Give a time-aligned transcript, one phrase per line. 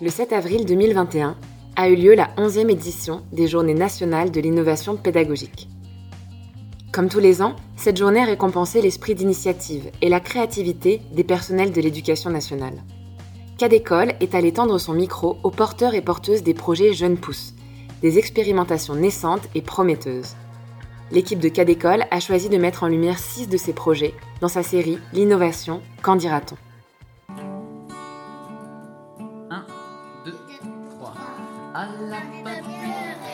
[0.00, 1.36] Le 7 avril 2021
[1.76, 5.68] a eu lieu la 11e édition des Journées nationales de l'innovation pédagogique.
[6.92, 11.70] Comme tous les ans, cette journée a récompensé l'esprit d'initiative et la créativité des personnels
[11.70, 12.82] de l'éducation nationale.
[13.58, 17.54] Cadécole est allé tendre son micro aux porteurs et porteuses des projets Jeunes Pousses,
[18.02, 20.34] des expérimentations naissantes et prometteuses.
[21.12, 24.64] L'équipe de Cadécole a choisi de mettre en lumière six de ces projets dans sa
[24.64, 26.56] série L'innovation, qu'en dira-t-on?
[31.74, 33.31] À la pâturée,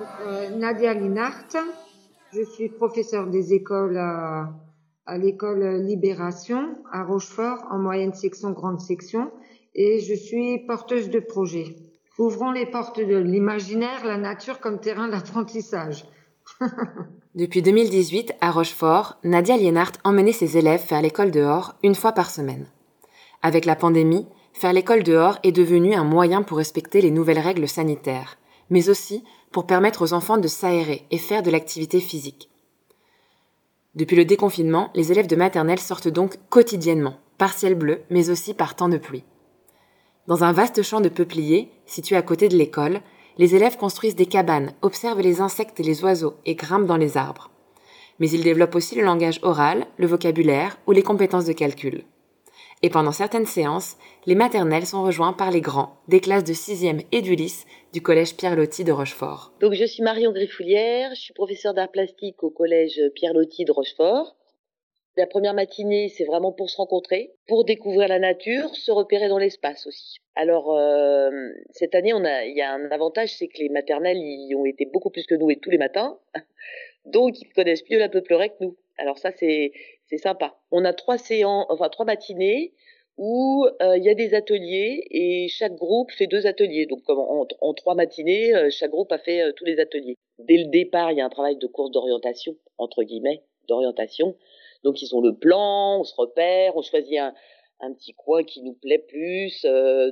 [0.00, 1.56] euh, Nadia Linhart,
[2.32, 4.52] je suis professeure des écoles à,
[5.18, 9.30] l'école Libération à Rochefort en moyenne section, grande section
[9.74, 11.76] et je suis porteuse de projet.
[12.18, 16.04] Ouvrons les portes de l'imaginaire, la nature comme terrain d'apprentissage.
[17.34, 22.30] Depuis 2018, à Rochefort, Nadia Lienhardt emmenait ses élèves faire l'école dehors une fois par
[22.30, 22.66] semaine.
[23.42, 27.68] Avec la pandémie, faire l'école dehors est devenu un moyen pour respecter les nouvelles règles
[27.68, 28.36] sanitaires,
[28.70, 32.48] mais aussi pour permettre aux enfants de s'aérer et faire de l'activité physique.
[33.96, 38.54] Depuis le déconfinement, les élèves de maternelle sortent donc quotidiennement, par ciel bleu, mais aussi
[38.54, 39.24] par temps de pluie.
[40.28, 43.00] Dans un vaste champ de peupliers, situé à côté de l'école,
[43.36, 47.16] les élèves construisent des cabanes, observent les insectes et les oiseaux et grimpent dans les
[47.16, 47.50] arbres.
[48.20, 52.04] Mais ils développent aussi le langage oral, le vocabulaire ou les compétences de calcul.
[52.82, 57.04] Et pendant certaines séances, les maternelles sont rejoints par les grands, des classes de 6e
[57.12, 59.52] et d'Ulysse du collège Pierre Loti de Rochefort.
[59.60, 63.72] Donc je suis Marion Griffoulière, je suis professeure d'art plastique au collège Pierre Loti de
[63.72, 64.34] Rochefort.
[65.18, 69.38] La première matinée, c'est vraiment pour se rencontrer, pour découvrir la nature, se repérer dans
[69.38, 70.20] l'espace aussi.
[70.34, 71.30] Alors euh,
[71.70, 75.10] cette année, il y a un avantage, c'est que les maternelles y ont été beaucoup
[75.10, 76.18] plus que nous et tous les matins,
[77.04, 78.76] donc ils connaissent mieux la peuplerie que nous.
[78.96, 79.72] Alors ça, c'est
[80.10, 80.56] c'est sympa.
[80.72, 82.74] On a trois séances, enfin trois matinées
[83.16, 86.86] où euh, il y a des ateliers et chaque groupe fait deux ateliers.
[86.86, 90.16] Donc comme en, en trois matinées, euh, chaque groupe a fait euh, tous les ateliers.
[90.38, 94.36] Dès le départ, il y a un travail de course d'orientation entre guillemets, d'orientation.
[94.82, 97.34] Donc ils ont le plan, on se repère, on choisit un,
[97.80, 99.62] un petit coin qui nous plaît plus.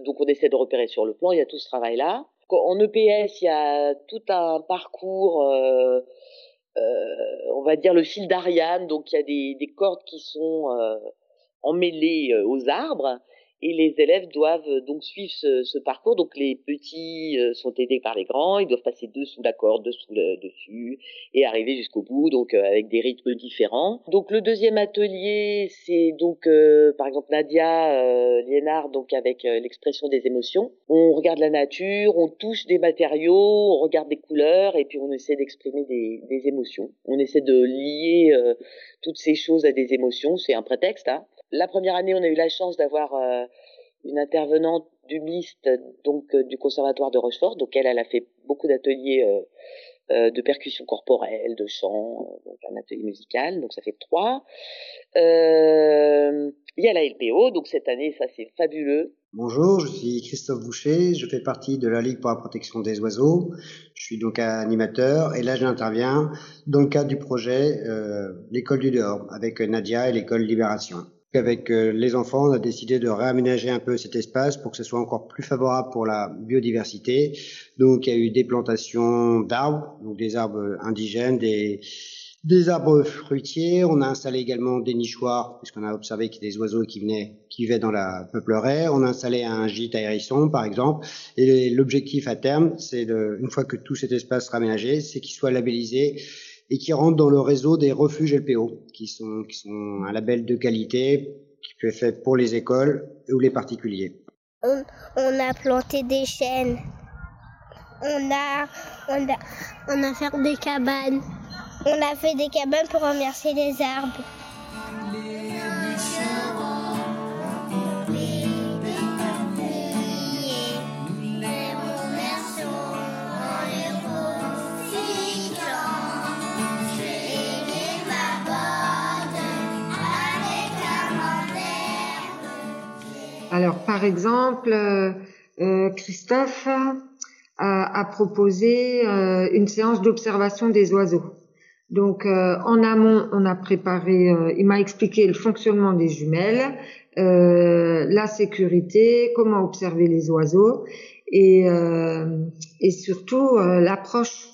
[0.04, 1.32] donc on essaie de repérer sur le plan.
[1.32, 2.26] Il y a tout ce travail-là.
[2.50, 5.50] En EPS, il y a tout un parcours.
[6.78, 10.20] Euh, on va dire le fil d'Ariane, donc il y a des, des cordes qui
[10.20, 10.96] sont euh,
[11.62, 13.18] emmêlées euh, aux arbres
[13.62, 16.16] et les élèves doivent euh, donc suivre ce, ce parcours.
[16.16, 19.52] Donc les petits euh, sont aidés par les grands, ils doivent passer deux sous la
[19.52, 20.98] corde, deux sous le dessus
[21.34, 24.02] et arriver jusqu'au bout, donc euh, avec des rythmes différents.
[24.08, 28.42] Donc le deuxième atelier, c'est donc euh, par exemple Nadia euh,
[28.92, 30.72] donc avec l'expression des émotions.
[30.88, 35.10] On regarde la nature, on touche des matériaux, on regarde des couleurs et puis on
[35.12, 36.90] essaie d'exprimer des, des émotions.
[37.04, 38.32] On essaie de lier
[39.02, 40.36] toutes ces choses à des émotions.
[40.36, 41.08] C'est un prétexte.
[41.08, 41.24] Hein.
[41.50, 43.44] La première année, on a eu la chance d'avoir euh,
[44.04, 45.68] une intervenante du MIST,
[46.04, 47.56] donc euh, du Conservatoire de Rochefort.
[47.56, 49.24] Donc elle, elle a fait beaucoup d'ateliers
[50.10, 53.60] euh, de percussion corporelle, de chant, donc un atelier musical.
[53.60, 54.44] Donc ça fait trois.
[55.14, 59.14] Il y a la LPO, donc cette année, ça c'est fabuleux.
[59.34, 62.98] Bonjour, je suis Christophe Boucher, je fais partie de la Ligue pour la protection des
[63.00, 63.52] oiseaux.
[63.94, 66.32] Je suis donc animateur et là j'interviens
[66.66, 70.98] dans le cadre du projet euh, L'école du dehors avec Nadia et l'école Libération.
[71.34, 74.78] Avec euh, les enfants, on a décidé de réaménager un peu cet espace pour que
[74.78, 77.38] ce soit encore plus favorable pour la biodiversité.
[77.78, 81.80] Donc il y a eu des plantations d'arbres, donc des arbres indigènes, des
[82.44, 83.84] des arbres fruitiers.
[83.84, 87.00] On a installé également des nichoirs, puisqu'on a observé qu'il y a des oiseaux qui
[87.00, 88.88] venaient, qui vivaient dans la peuplerie.
[88.88, 91.06] On a installé un gîte à hérisson, par exemple.
[91.36, 95.34] Et l'objectif à terme, c'est une fois que tout cet espace sera aménagé, c'est qu'il
[95.34, 96.22] soit labellisé
[96.70, 99.44] et qui rentre dans le réseau des refuges LPO, qui sont,
[100.06, 104.22] un label de qualité qui est fait pour les écoles ou les particuliers.
[104.62, 104.82] On,
[105.16, 106.78] on a planté des chênes.
[108.02, 108.68] On a,
[109.08, 109.36] on a,
[109.88, 111.20] on a fait des cabanes.
[111.86, 114.22] On a fait des cabanes pour remercier les arbres.
[133.98, 136.68] Par exemple, euh, Christophe
[137.58, 139.02] a, proposé
[139.52, 141.34] une séance d'observation des oiseaux.
[141.90, 146.76] Donc, en amont, on a préparé, il m'a expliqué le fonctionnement des jumelles,
[147.16, 150.84] la sécurité, comment observer les oiseaux
[151.26, 151.66] et,
[152.80, 154.48] et surtout l'approche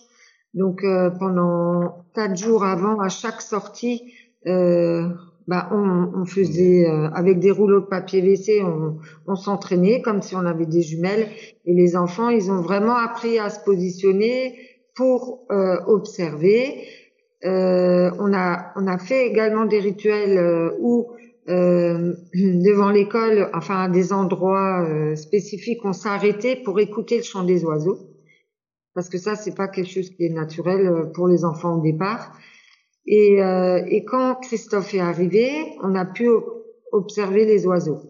[0.55, 4.15] donc euh, pendant quatre jours avant, à chaque sortie,
[4.47, 5.09] euh,
[5.47, 10.23] bah, on, on, faisait euh, avec des rouleaux de papier WC, on, on s'entraînait comme
[10.23, 11.29] si on avait des jumelles.
[11.65, 14.59] Et les enfants, ils ont vraiment appris à se positionner
[14.95, 16.87] pour euh, observer.
[17.43, 21.09] on a on a fait également des rituels où
[21.47, 27.99] devant l'école, enfin à des endroits spécifiques, on s'arrêtait pour écouter le chant des oiseaux
[28.95, 31.83] parce que ça c'est pas quelque chose qui est naturel euh, pour les enfants au
[31.83, 32.39] départ.
[33.07, 35.51] Et, euh, et quand Christophe est arrivé,
[35.83, 36.29] on a pu
[36.93, 38.01] observer les oiseaux.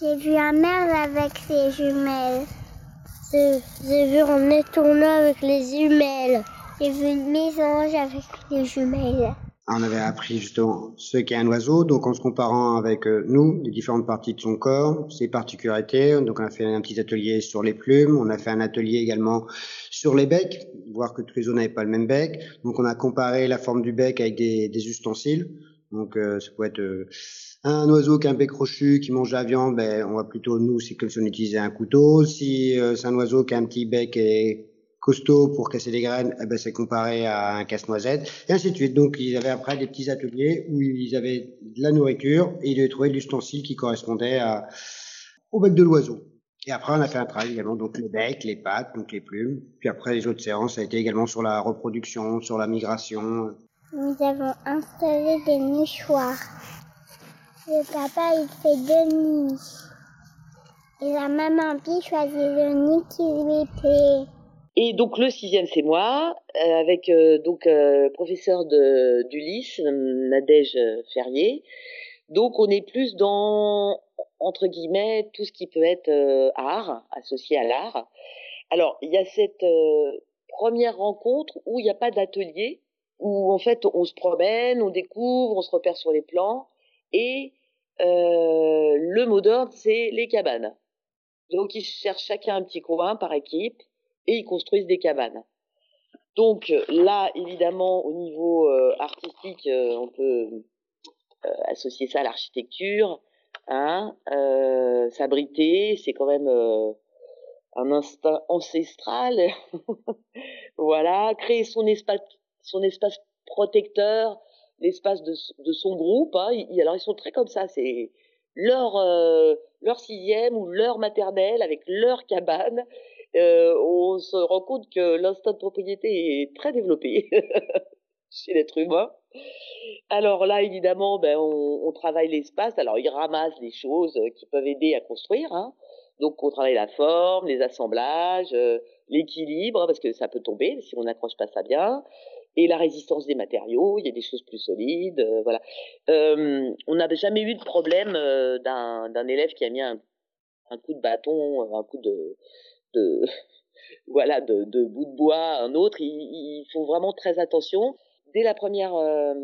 [0.00, 2.46] J'ai vu un merle avec ses jumelles.
[3.32, 6.42] J'ai vu un étourneau avec les jumelles.
[6.80, 9.34] J'ai vu une mésange avec les jumelles.
[9.72, 13.62] On avait appris justement ce qu'est un oiseau, donc en se comparant avec euh, nous,
[13.62, 16.20] les différentes parties de son corps, ses particularités.
[16.20, 18.98] Donc on a fait un petit atelier sur les plumes, on a fait un atelier
[18.98, 19.46] également
[19.88, 22.40] sur les becs, voir que tous les oiseaux n'avaient pas le même bec.
[22.64, 25.48] Donc on a comparé la forme du bec avec des, ustensiles.
[25.92, 27.08] Donc euh, ça peut être euh,
[27.62, 30.58] un oiseau qui a un bec crochu, qui mange la viande, ben, on va plutôt,
[30.58, 32.24] nous, si on utilisait un couteau.
[32.24, 34.69] Si c'est un oiseau qui a un petit bec et
[35.00, 38.76] costaud pour casser les graines, eh ben, c'est comparé à un casse-noisette, et ainsi de
[38.76, 38.94] suite.
[38.94, 42.76] Donc, ils avaient après des petits ateliers où ils avaient de la nourriture et ils
[42.76, 44.68] devaient trouver l'ustensile qui correspondait à,
[45.50, 46.20] au bec de l'oiseau.
[46.66, 49.22] Et après, on a fait un travail également, donc le bec, les pattes, donc les
[49.22, 49.62] plumes.
[49.80, 53.56] Puis après, les autres séances, ça a été également sur la reproduction, sur la migration.
[53.94, 56.38] Nous avons installé des nichoirs.
[57.66, 59.58] Le papa, il fait deux nids.
[61.00, 64.39] Et la maman, puis choisit le nid qui lui plaît.
[64.76, 70.78] Et donc le sixième, c'est moi, euh, avec euh, donc euh, professeur de d'Ulysse, Nadège
[71.12, 71.64] Ferrier.
[72.28, 74.00] Donc on est plus dans
[74.38, 76.10] entre guillemets tout ce qui peut être
[76.54, 78.08] art associé à l'art.
[78.70, 79.64] Alors il y a cette
[80.48, 82.80] première rencontre où il n'y a pas d'atelier,
[83.18, 86.68] où en fait on se promène, on découvre, on se repère sur les plans,
[87.12, 87.52] et
[87.98, 90.76] le mot d'ordre c'est les cabanes.
[91.50, 93.82] Donc ils cherchent chacun un petit coin par équipe
[94.26, 95.42] et ils construisent des cabanes.
[96.36, 100.64] Donc là, évidemment, au niveau euh, artistique, euh, on peut
[101.44, 103.20] euh, associer ça à l'architecture,
[103.68, 104.16] hein,
[105.10, 106.48] s'abriter, c'est quand même
[107.76, 109.50] un instinct ancestral,
[110.78, 112.20] voilà, créer son espace,
[112.62, 114.40] son espace protecteur,
[114.78, 116.34] l'espace de, son groupe.
[116.36, 116.50] Hein.
[116.80, 118.12] alors ils sont très comme ça, c'est
[118.54, 122.84] leur sixième ou leur maternelle avec leur cabane
[123.36, 127.28] euh, on se rend compte que l'instinct de propriété est très développé
[128.30, 129.10] chez l'être humain.
[130.08, 132.78] Alors là, évidemment, ben, on, travaille l'espace.
[132.78, 135.52] Alors, ils ramassent les choses qui peuvent aider à construire.
[135.52, 135.74] Hein.
[136.20, 138.78] Donc, on travaille la forme, les assemblages, euh,
[139.08, 142.04] l'équilibre, parce que ça peut tomber si on n'accroche pas ça bien,
[142.56, 143.98] et la résistance des matériaux.
[143.98, 145.60] Il y a des choses plus solides, euh, voilà.
[146.08, 150.00] Euh, on n'a jamais eu de problème euh, d'un élève qui a mis un,
[150.70, 152.36] un coup de bâton, un coup de
[152.94, 153.22] de
[154.08, 155.98] voilà de, de bout de bois un autre.
[156.00, 157.96] Ils, font vraiment très attention.
[158.34, 159.34] Dès la première euh,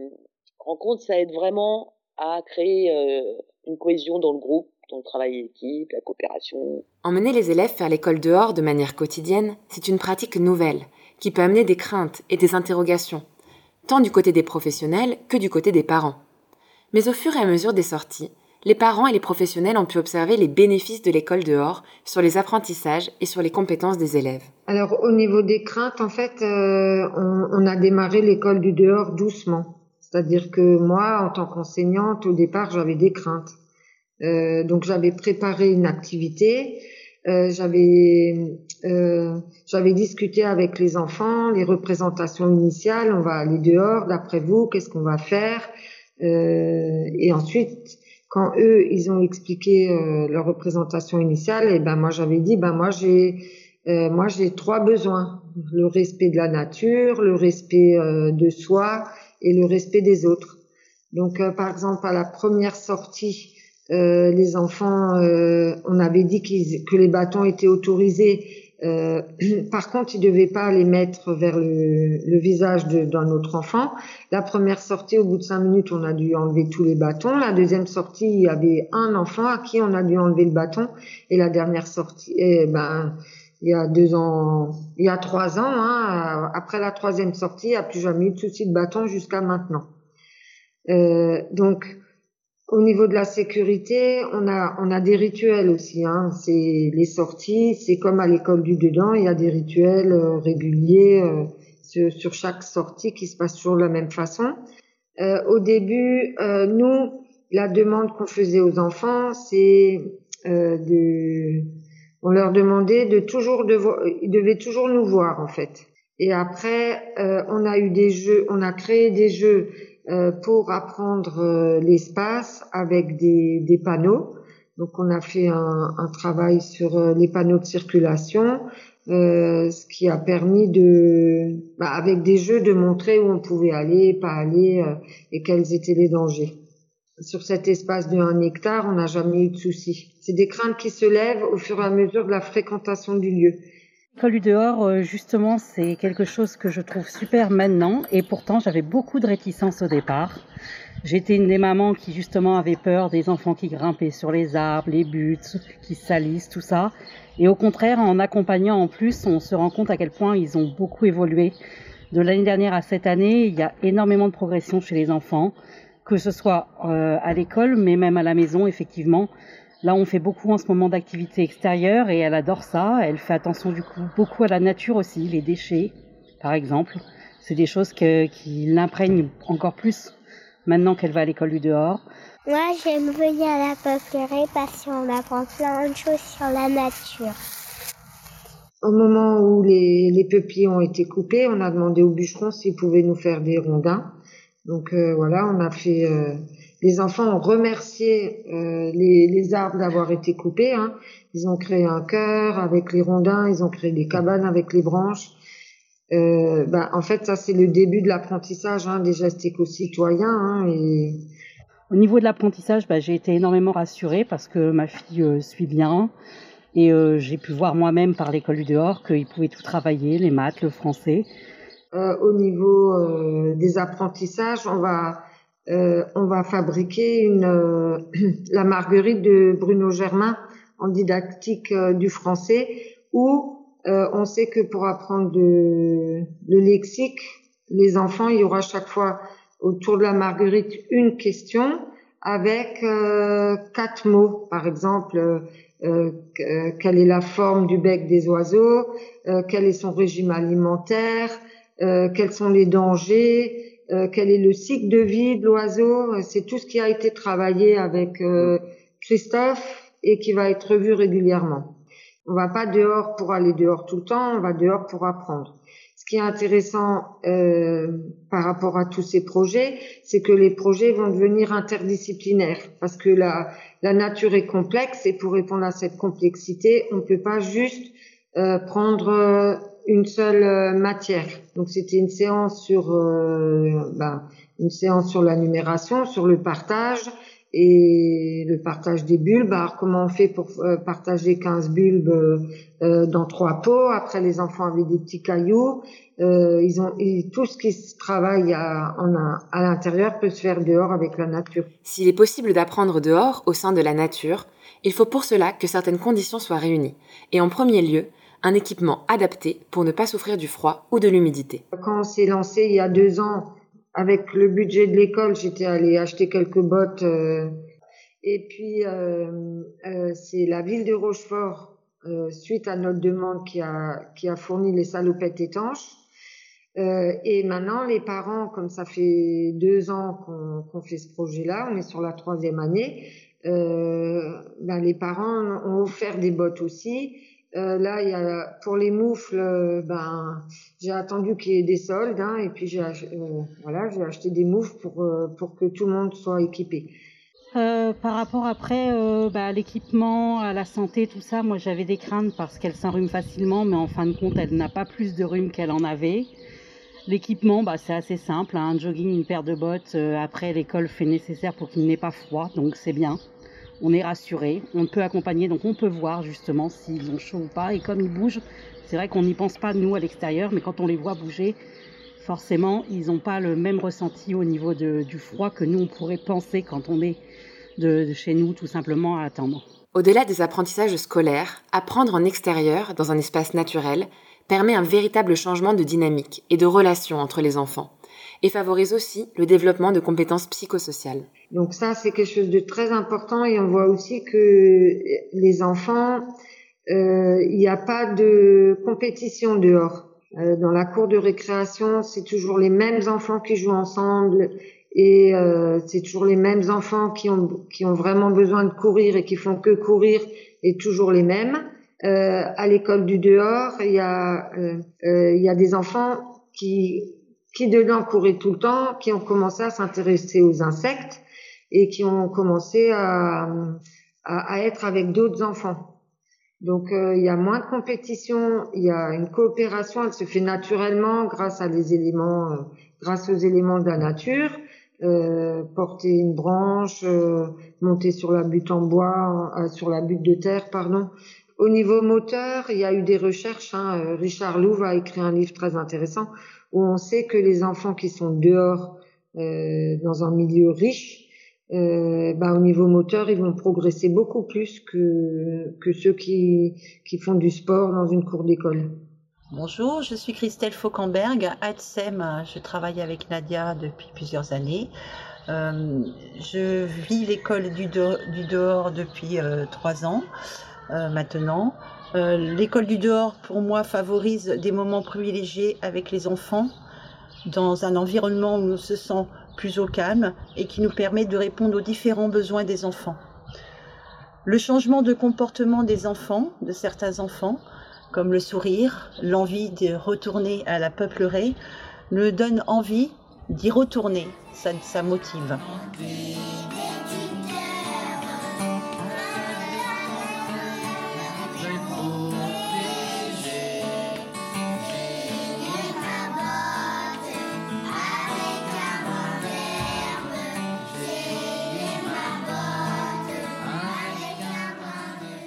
[0.58, 5.42] rencontre, ça aide vraiment à créer euh, une cohésion dans le groupe, dans le travail
[5.42, 6.84] d'équipe, la coopération.
[7.02, 10.82] Emmener les élèves faire l'école dehors de manière quotidienne, c'est une pratique nouvelle
[11.18, 13.22] qui peut amener des craintes et des interrogations,
[13.86, 16.16] tant du côté des professionnels que du côté des parents.
[16.92, 18.30] Mais au fur et à mesure des sorties,
[18.64, 22.36] les parents et les professionnels ont pu observer les bénéfices de l'école dehors sur les
[22.36, 24.42] apprentissages et sur les compétences des élèves.
[24.66, 29.80] Alors au niveau des craintes, en fait, euh, on, a démarré l'école du dehors doucement.
[30.00, 33.50] C'est-à-dire que moi, en tant qu'enseignante, au départ, j'avais des craintes.
[34.22, 36.80] Euh, donc j'avais préparé une activité,
[37.28, 38.58] euh, j'avais
[39.66, 44.88] j'avais discuté avec les enfants, les représentations initiales, on va aller dehors, d'après vous, qu'est-ce
[44.88, 45.68] qu'on va faire
[46.20, 47.98] Et ensuite,
[48.36, 52.74] quand eux ils ont expliqué euh, leur représentation initiale, et ben moi j'avais dit ben
[52.74, 53.36] moi j'ai
[53.88, 55.40] euh, moi j'ai trois besoins
[55.72, 59.04] le respect de la nature, le respect euh, de soi
[59.40, 60.58] et le respect des autres.
[61.14, 63.54] Donc par exemple à la première sortie,
[63.88, 65.14] les enfants,
[65.86, 68.44] on avait dit que les bâtons étaient autorisés
[68.82, 69.22] Euh,
[69.70, 73.92] par contre, ils ne devaient pas les mettre vers le, le visage d'un autre enfant.
[74.30, 77.36] La première sortie, au bout de cinq minutes, on a dû enlever tous les bâtons.
[77.36, 80.52] La deuxième sortie, il y avait un enfant à qui on a dû enlever le
[80.52, 80.88] bâton.
[81.30, 83.16] Et la dernière sortie, eh ben,
[83.62, 87.68] il y a deux ans, il y a trois ans, hein, après la troisième sortie,
[87.68, 89.86] il n'y a plus jamais eu de souci de bâton jusqu'à maintenant.
[90.88, 91.96] Euh, donc,
[92.68, 96.04] au niveau de la sécurité, on a on a des rituels aussi.
[96.04, 96.30] Hein.
[96.30, 100.38] C'est les sorties, c'est comme à l'école du dedans, il y a des rituels euh,
[100.38, 101.44] réguliers euh,
[102.10, 104.54] sur, chaque sortie qui se passe toujours de la même façon.
[105.20, 110.00] Euh, au début, euh, nous, la demande qu'on faisait aux enfants, c'est
[110.44, 111.62] de,
[112.22, 113.78] on leur demandait de toujours de,
[114.22, 115.86] ils devaient toujours nous voir en fait.
[116.18, 119.95] Et après, on a eu des jeux, on a créé des jeux euh,
[120.42, 124.36] pour apprendre euh, l'espace avec des, des, panneaux.
[124.78, 128.60] Donc on a fait un, un travail sur euh, les panneaux de circulation,
[129.08, 133.72] euh, ce qui a permis de, bah, avec des jeux, de montrer où on pouvait
[133.72, 134.84] aller, pas aller
[135.32, 136.54] et quels étaient les dangers.
[137.18, 140.12] Sur cet espace de 1 hectare, on n'a jamais eu de soucis.
[140.20, 143.30] C'est des craintes qui se lèvent au fur et à mesure de la fréquentation du
[143.30, 143.54] lieu.
[144.22, 148.80] Du dehors, euh, justement, c'est quelque chose que je trouve super maintenant et pourtant j'avais
[148.82, 150.40] beaucoup de réticence au départ.
[151.04, 154.90] J'étais une des mamans qui justement avait peur des enfants qui grimpaient sur les arbres,
[154.90, 155.38] les buts,
[155.82, 156.92] qui salissent, tout ça.
[157.38, 160.56] Et au contraire, en accompagnant en plus, on se rend compte à quel point ils
[160.56, 161.52] ont beaucoup évolué.
[162.10, 165.52] De l'année dernière à cette année, il y a énormément de progression chez les enfants,
[166.04, 169.28] que ce soit euh, à l'école, mais même à la maison, effectivement.
[169.82, 173.00] Là, on fait beaucoup en ce moment d'activités extérieures et elle adore ça.
[173.02, 175.92] Elle fait attention du coup beaucoup à la nature aussi, les déchets,
[176.40, 176.96] par exemple.
[177.40, 180.12] C'est des choses que, qui l'imprègnent encore plus
[180.66, 182.00] maintenant qu'elle va à l'école du dehors.
[182.46, 187.34] Moi, j'aime venir à la peupleraie parce qu'on apprend plein de choses sur la nature.
[188.82, 192.76] Au moment où les, les peupliers ont été coupés, on a demandé aux bûcherons s'ils
[192.76, 194.12] pouvaient nous faire des rondins.
[194.64, 196.34] Donc euh, voilà, on a fait euh,
[196.86, 200.72] les enfants ont remercié euh, les, les, arbres d'avoir été coupés.
[200.72, 200.94] Hein.
[201.34, 204.82] Ils ont créé un cœur avec les rondins, ils ont créé des cabanes avec les
[204.82, 205.30] branches.
[206.12, 210.28] Euh, ben, en fait, ça c'est le début de l'apprentissage hein, des gestes éco-citoyens.
[210.28, 211.14] Hein, et...
[211.90, 215.66] Au niveau de l'apprentissage, ben, j'ai été énormément rassurée parce que ma fille euh, suit
[215.66, 216.08] bien
[216.76, 220.60] et j'ai pu voir moi-même par l'école du dehors qu'il pouvait tout travailler, les maths,
[220.60, 221.24] le français.
[221.94, 225.22] Au niveau des apprentissages, on va
[225.68, 227.98] euh, on va fabriquer euh,
[228.52, 230.36] la marguerite de Bruno Germain
[230.78, 232.68] en didactique euh, du français
[233.12, 233.52] où
[233.88, 237.20] on sait que pour apprendre de, le lexique,
[237.70, 239.20] les enfants, il y aura chaque fois
[239.60, 241.78] autour de la marguerite une question
[242.20, 244.48] avec quatre mots.
[244.50, 245.44] Par exemple,
[245.80, 248.88] quelle est la forme du bec des oiseaux,
[249.48, 251.30] quel est son régime alimentaire,
[251.78, 256.20] quels sont les dangers, euh, quel est le cycle de vie de l'oiseau.
[256.22, 258.58] C'est tout ce qui a été travaillé avec euh,
[259.00, 261.76] Christophe et qui va être revu régulièrement.
[262.26, 265.56] On va pas dehors pour aller dehors tout le temps, on va dehors pour apprendre.
[265.94, 267.98] Ce qui est intéressant euh,
[268.30, 273.10] par rapport à tous ces projets, c'est que les projets vont devenir interdisciplinaires parce que
[273.10, 273.50] la,
[273.82, 277.92] la nature est complexe et pour répondre à cette complexité, on ne peut pas juste
[278.36, 281.26] euh, prendre une seule euh, matière.
[281.54, 284.22] Donc c'était une séance sur euh, ben,
[284.58, 287.10] une séance sur la numération, sur le partage
[287.52, 289.52] et le partage des bulbes.
[289.52, 292.12] Alors comment on fait pour euh, partager 15 bulbes
[292.80, 293.88] dans trois pots?
[293.88, 295.82] Après les enfants avaient des petits cailloux.
[296.18, 296.92] ils ont
[297.32, 298.94] tout ce qui se travaille à,
[299.52, 301.64] à l'intérieur peut se faire dehors avec la nature.
[301.82, 304.46] S'il est possible d'apprendre dehors au sein de la nature,
[304.84, 306.94] il faut pour cela que certaines conditions soient réunies.
[307.32, 308.06] Et en premier lieu,
[308.42, 311.62] un équipement adapté pour ne pas souffrir du froid ou de l'humidité.
[311.82, 313.56] Quand on s'est lancé il y a deux ans,
[313.96, 317.02] avec le budget de l'école, j'étais allée acheter quelques bottes.
[317.02, 317.48] Euh,
[318.22, 321.72] et puis, euh, euh, c'est la ville de Rochefort,
[322.30, 325.90] suite à notre demande, qui a, fourni les salopettes étanches.
[326.76, 331.76] Et maintenant, les parents, comme ça fait deux ans qu'on qu'on fait ce projet-là, on
[331.76, 333.10] est sur la troisième année,
[333.42, 337.16] ben les parents ont offert des bottes aussi.
[337.56, 340.42] Euh, là, pour les moufles, euh, ben,
[340.82, 342.90] j'ai attendu qu'il y ait des soldes, hein, et puis j'ai, euh,
[343.64, 344.76] j'ai acheté des moufles
[345.38, 346.90] pour, que tout le monde soit équipé.
[347.54, 348.90] Par rapport après
[349.32, 353.08] bah, à l'équipement, à la santé, tout ça, moi j'avais des craintes parce qu'elle s'enrhume
[353.08, 356.26] facilement, mais en fin de compte, elle n'a pas plus de rhume qu'elle en avait.
[357.06, 359.94] L'équipement, bah, c'est assez simple, hein, un jogging, une paire de bottes.
[359.94, 363.18] après, l'école fait nécessaire pour qu'il n'ait pas froid, donc c'est bien.
[363.82, 367.48] On est rassuré, on peut accompagner, donc on peut voir justement s'ils ont chaud ou
[367.48, 367.74] pas.
[367.74, 368.40] Et comme ils bougent,
[368.86, 371.54] c'est vrai qu'on n'y pense pas nous à l'extérieur, mais quand on les voit bouger,
[372.24, 376.18] forcément, ils n'ont pas le même ressenti au niveau du froid que nous on pourrait
[376.18, 377.16] penser quand on est
[377.78, 379.64] de, de chez nous tout simplement à attendre.
[379.94, 384.08] Au-delà des apprentissages scolaires, apprendre en extérieur, dans un espace naturel,
[384.48, 387.90] permet un véritable changement de dynamique et de relation entre les enfants
[388.42, 391.22] et favorise aussi le développement de compétences psychosociales.
[391.52, 394.98] Donc ça, c'est quelque chose de très important et on voit aussi que
[395.32, 396.20] les enfants,
[396.90, 400.08] euh, il n'y a pas de compétition dehors.
[400.38, 404.50] Euh, dans la cour de récréation, c'est toujours les mêmes enfants qui jouent ensemble
[404.92, 409.16] et euh, c'est toujours les mêmes enfants qui ont qui ont vraiment besoin de courir
[409.16, 410.20] et qui font que courir
[410.62, 411.58] et toujours les mêmes.
[412.02, 414.50] À l'école du dehors, il y a
[415.02, 416.18] il y a des enfants
[416.52, 417.15] qui
[417.56, 421.22] qui dedans couraient tout le temps, qui ont commencé à s'intéresser aux insectes
[421.70, 423.48] et qui ont commencé à,
[424.24, 426.00] à, à être avec d'autres enfants.
[426.60, 430.24] Donc euh, il y a moins de compétition, il y a une coopération, elle se
[430.24, 432.56] fait naturellement grâce à des éléments, euh,
[433.00, 434.50] grâce aux éléments de la nature.
[435.02, 437.48] Euh, porter une branche, euh,
[437.82, 441.10] monter sur la butte en bois, euh, sur la butte de terre, pardon.
[441.58, 443.74] Au niveau moteur, il y a eu des recherches.
[443.74, 446.28] Hein, Richard Louv a écrit un livre très intéressant
[446.72, 448.96] où on sait que les enfants qui sont dehors
[449.36, 451.24] euh, dans un milieu riche,
[451.72, 456.74] euh, bah, au niveau moteur, ils vont progresser beaucoup plus que, ceux qui,
[457.20, 458.90] font du sport dans une cour d'école.
[459.52, 461.50] Bonjour, je suis Christelle Fauquemberg.
[461.60, 464.88] ADSEM, je travaille avec Nadia depuis plusieurs années.
[465.48, 466.02] Euh,
[466.40, 469.38] je vis l'école du, de, du, dehors depuis
[469.70, 470.22] trois ans
[470.90, 471.74] maintenant.
[472.14, 476.68] Euh, l'école du dehors, pour moi, favorise des moments privilégiés avec les enfants
[477.46, 481.36] dans un environnement où on se sent plus au calme et qui nous permet de
[481.36, 483.16] répondre aux différents besoins des enfants.
[484.44, 487.58] Le changement de comportement des enfants, de certains enfants,
[488.12, 491.56] comme le sourire, l'envie de retourner à la peuplerie,
[492.12, 493.10] me donne envie
[493.48, 494.28] d'y retourner.
[494.52, 495.58] Ça motive.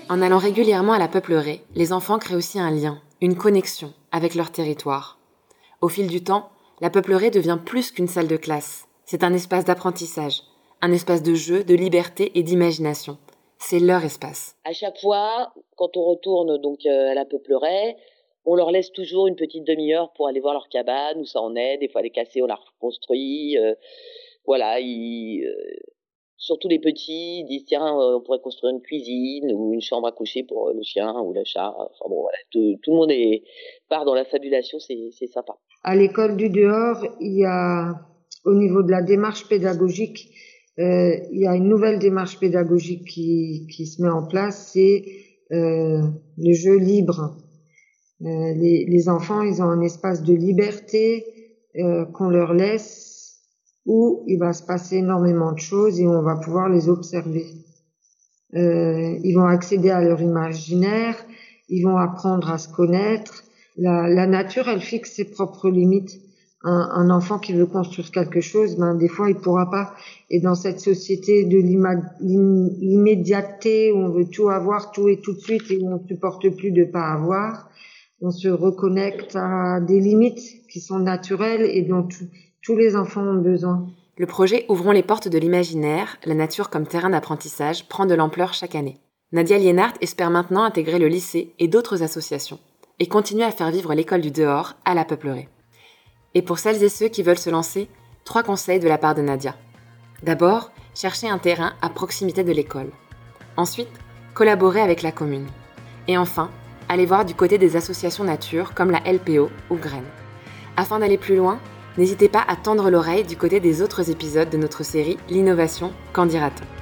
[0.10, 4.34] En allant régulièrement à la peuplerie, les enfants créent aussi un lien, une connexion avec
[4.34, 5.20] leur territoire.
[5.82, 6.50] Au fil du temps,
[6.82, 8.88] la peuplerie devient plus qu'une salle de classe.
[9.06, 10.42] C'est un espace d'apprentissage,
[10.82, 13.20] un espace de jeu, de liberté et d'imagination.
[13.60, 14.56] C'est leur espace.
[14.66, 17.96] À chaque fois, quand on retourne donc euh, à la peuplerie,
[18.46, 21.56] on leur laisse toujours une petite demi-heure pour aller voir leur cabane, où ça en
[21.56, 21.78] est.
[21.78, 23.60] Des fois, elle est cassée, on la reconstruit.
[23.60, 23.76] Euh,
[24.44, 25.76] voilà, ils, euh,
[26.40, 30.12] surtout les petits, disent tiens, euh, on pourrait construire une cuisine ou une chambre à
[30.12, 31.76] coucher pour euh, le chien ou le chat.
[31.78, 33.12] Enfin bon, voilà, tout, tout le monde
[33.90, 35.54] part dans la fabulation, c'est sympa.
[35.84, 37.94] À l'école du dehors, il y a,
[38.46, 40.30] au niveau de la démarche pédagogique,
[40.80, 45.04] euh, il y a une nouvelle démarche pédagogique qui, qui se met en place, c'est
[45.52, 47.36] le jeu libre.
[48.22, 51.26] Les, enfants, ils ont un espace de liberté
[52.14, 53.19] qu'on leur laisse
[53.90, 57.48] où il va se passer énormément de choses et on va pouvoir les observer.
[58.54, 61.16] Euh, ils vont accéder à leur imaginaire,
[61.70, 63.44] ils vont apprendre à se connaître.
[63.78, 66.22] La, la nature, elle fixe ses propres limites.
[66.62, 69.96] Un, un, enfant qui veut construire quelque chose, ben des fois il pourra pas.
[70.30, 71.58] Et dans cette société de
[72.22, 76.08] l'immédiateté où on veut tout avoir, tout et tout de suite, et où on ne
[76.08, 77.70] supporte plus de pas avoir,
[78.22, 82.08] on se reconnecte à des limites qui sont naturelles et dont
[82.64, 83.88] tous les enfants ont besoin.
[84.18, 88.54] Le projet Ouvrons les portes de l'imaginaire, la nature comme terrain d'apprentissage prend de l'ampleur
[88.54, 89.00] chaque année.
[89.32, 92.60] Nadia Lienhardt espère maintenant intégrer le lycée et d'autres associations
[93.00, 95.48] et continuer à faire vivre l'école du dehors à la peuplerie.
[96.34, 97.88] Et pour celles et ceux qui veulent se lancer,
[98.26, 99.56] trois conseils de la part de Nadia.
[100.24, 102.92] D'abord, chercher un terrain à proximité de l'école.
[103.56, 103.88] Ensuite,
[104.34, 105.48] collaborer avec la commune.
[106.08, 106.52] Et enfin,
[106.90, 110.04] aller voir du côté des associations nature comme la LPO ou Graines.
[110.76, 111.60] Afin d'aller plus loin,
[111.98, 116.26] N'hésitez pas à tendre l'oreille du côté des autres épisodes de notre série L'innovation, qu'en
[116.26, 116.79] dira-t-on?